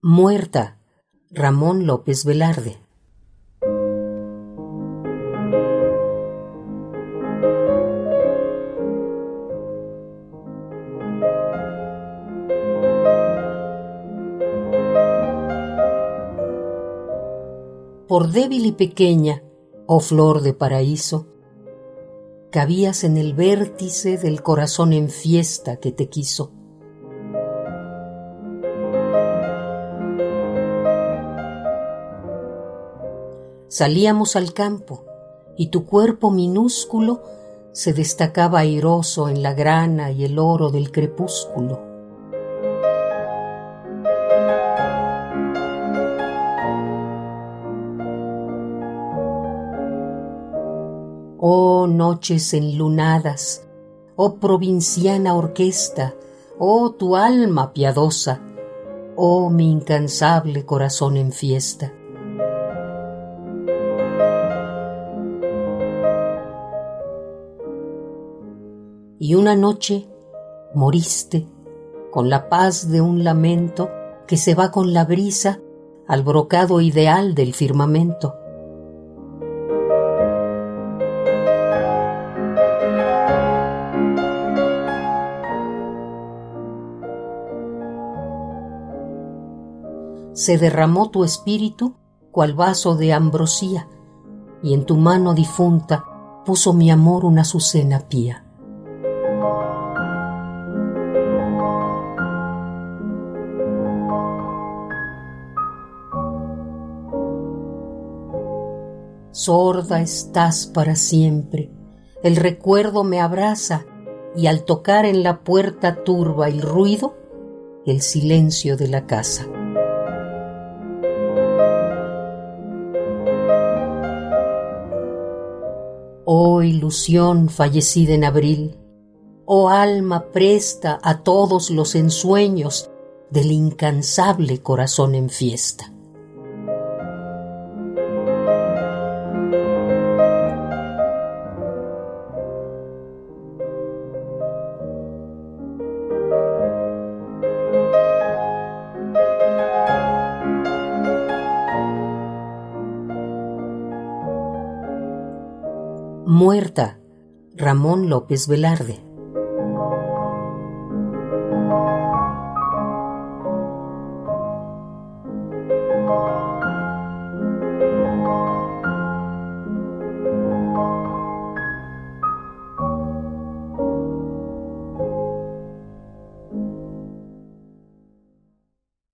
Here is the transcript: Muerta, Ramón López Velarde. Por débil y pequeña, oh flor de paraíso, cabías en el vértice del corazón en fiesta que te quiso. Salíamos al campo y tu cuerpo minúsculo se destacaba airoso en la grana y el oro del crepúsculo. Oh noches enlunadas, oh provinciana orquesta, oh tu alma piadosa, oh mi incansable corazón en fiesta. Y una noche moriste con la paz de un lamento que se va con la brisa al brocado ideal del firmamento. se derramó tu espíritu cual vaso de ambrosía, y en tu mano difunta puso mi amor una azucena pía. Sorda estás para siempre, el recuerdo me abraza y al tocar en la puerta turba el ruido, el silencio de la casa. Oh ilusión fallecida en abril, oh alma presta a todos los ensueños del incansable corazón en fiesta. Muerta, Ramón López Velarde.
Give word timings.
Muerta, 0.00 0.78
Ramón 1.28 1.84
López 1.84 2.24
Velarde. 2.24 2.78
Por 18.06 18.30
débil 18.30 18.66
y 18.66 18.72
pequeña, 18.72 19.42
oh 19.86 19.98
flor 19.98 20.42
de 20.42 20.54
paraíso, 20.54 21.26
cabías 22.52 23.02
en 23.02 23.16
el 23.16 23.34
vértice 23.34 24.16
del 24.16 24.44
corazón 24.44 24.92
en 24.92 25.08
fiesta 25.08 25.78
que 25.78 25.90
te 25.90 26.08
quiso. 26.08 26.57
Salíamos 33.68 34.34
al 34.34 34.54
campo 34.54 35.04
y 35.58 35.66
tu 35.66 35.84
cuerpo 35.84 36.30
minúsculo 36.30 37.22
se 37.72 37.92
destacaba 37.92 38.60
airoso 38.60 39.28
en 39.28 39.42
la 39.42 39.52
grana 39.52 40.10
y 40.10 40.24
el 40.24 40.38
oro 40.38 40.70
del 40.70 40.90
crepúsculo. 40.90 41.78
Oh 51.38 51.86
noches 51.86 52.54
enlunadas, 52.54 53.68
oh 54.16 54.36
provinciana 54.36 55.34
orquesta, 55.34 56.14
oh 56.58 56.92
tu 56.92 57.16
alma 57.16 57.74
piadosa, 57.74 58.40
oh 59.14 59.50
mi 59.50 59.70
incansable 59.70 60.64
corazón 60.64 61.18
en 61.18 61.32
fiesta. 61.32 61.92
Y 69.18 69.34
una 69.34 69.56
noche 69.56 70.08
moriste 70.74 71.46
con 72.10 72.30
la 72.30 72.48
paz 72.48 72.90
de 72.90 73.00
un 73.00 73.24
lamento 73.24 73.90
que 74.26 74.36
se 74.36 74.54
va 74.54 74.70
con 74.70 74.92
la 74.92 75.04
brisa 75.04 75.60
al 76.06 76.22
brocado 76.22 76.80
ideal 76.80 77.34
del 77.34 77.54
firmamento. 77.54 78.34
se 90.38 90.56
derramó 90.56 91.10
tu 91.10 91.24
espíritu 91.24 91.96
cual 92.30 92.54
vaso 92.54 92.94
de 92.94 93.12
ambrosía, 93.12 93.88
y 94.62 94.72
en 94.72 94.86
tu 94.86 94.96
mano 94.96 95.34
difunta 95.34 96.04
puso 96.46 96.72
mi 96.72 96.92
amor 96.92 97.24
una 97.24 97.42
azucena 97.42 98.08
pía. 98.08 98.47
Sorda 109.38 110.00
estás 110.00 110.66
para 110.66 110.96
siempre, 110.96 111.70
el 112.24 112.34
recuerdo 112.34 113.04
me 113.04 113.20
abraza 113.20 113.86
y 114.34 114.48
al 114.48 114.64
tocar 114.64 115.06
en 115.06 115.22
la 115.22 115.44
puerta 115.44 116.02
turba 116.02 116.48
el 116.48 116.60
ruido, 116.60 117.14
el 117.86 118.02
silencio 118.02 118.76
de 118.76 118.88
la 118.88 119.06
casa. 119.06 119.46
Oh 126.24 126.60
ilusión 126.64 127.48
fallecida 127.48 128.14
en 128.14 128.24
abril, 128.24 128.76
oh 129.44 129.68
alma 129.68 130.32
presta 130.32 130.98
a 131.00 131.22
todos 131.22 131.70
los 131.70 131.94
ensueños 131.94 132.90
del 133.30 133.52
incansable 133.52 134.60
corazón 134.62 135.14
en 135.14 135.30
fiesta. 135.30 135.92
Muerta, 156.30 157.00
Ramón 157.56 158.10
López 158.10 158.48
Velarde. 158.48 159.00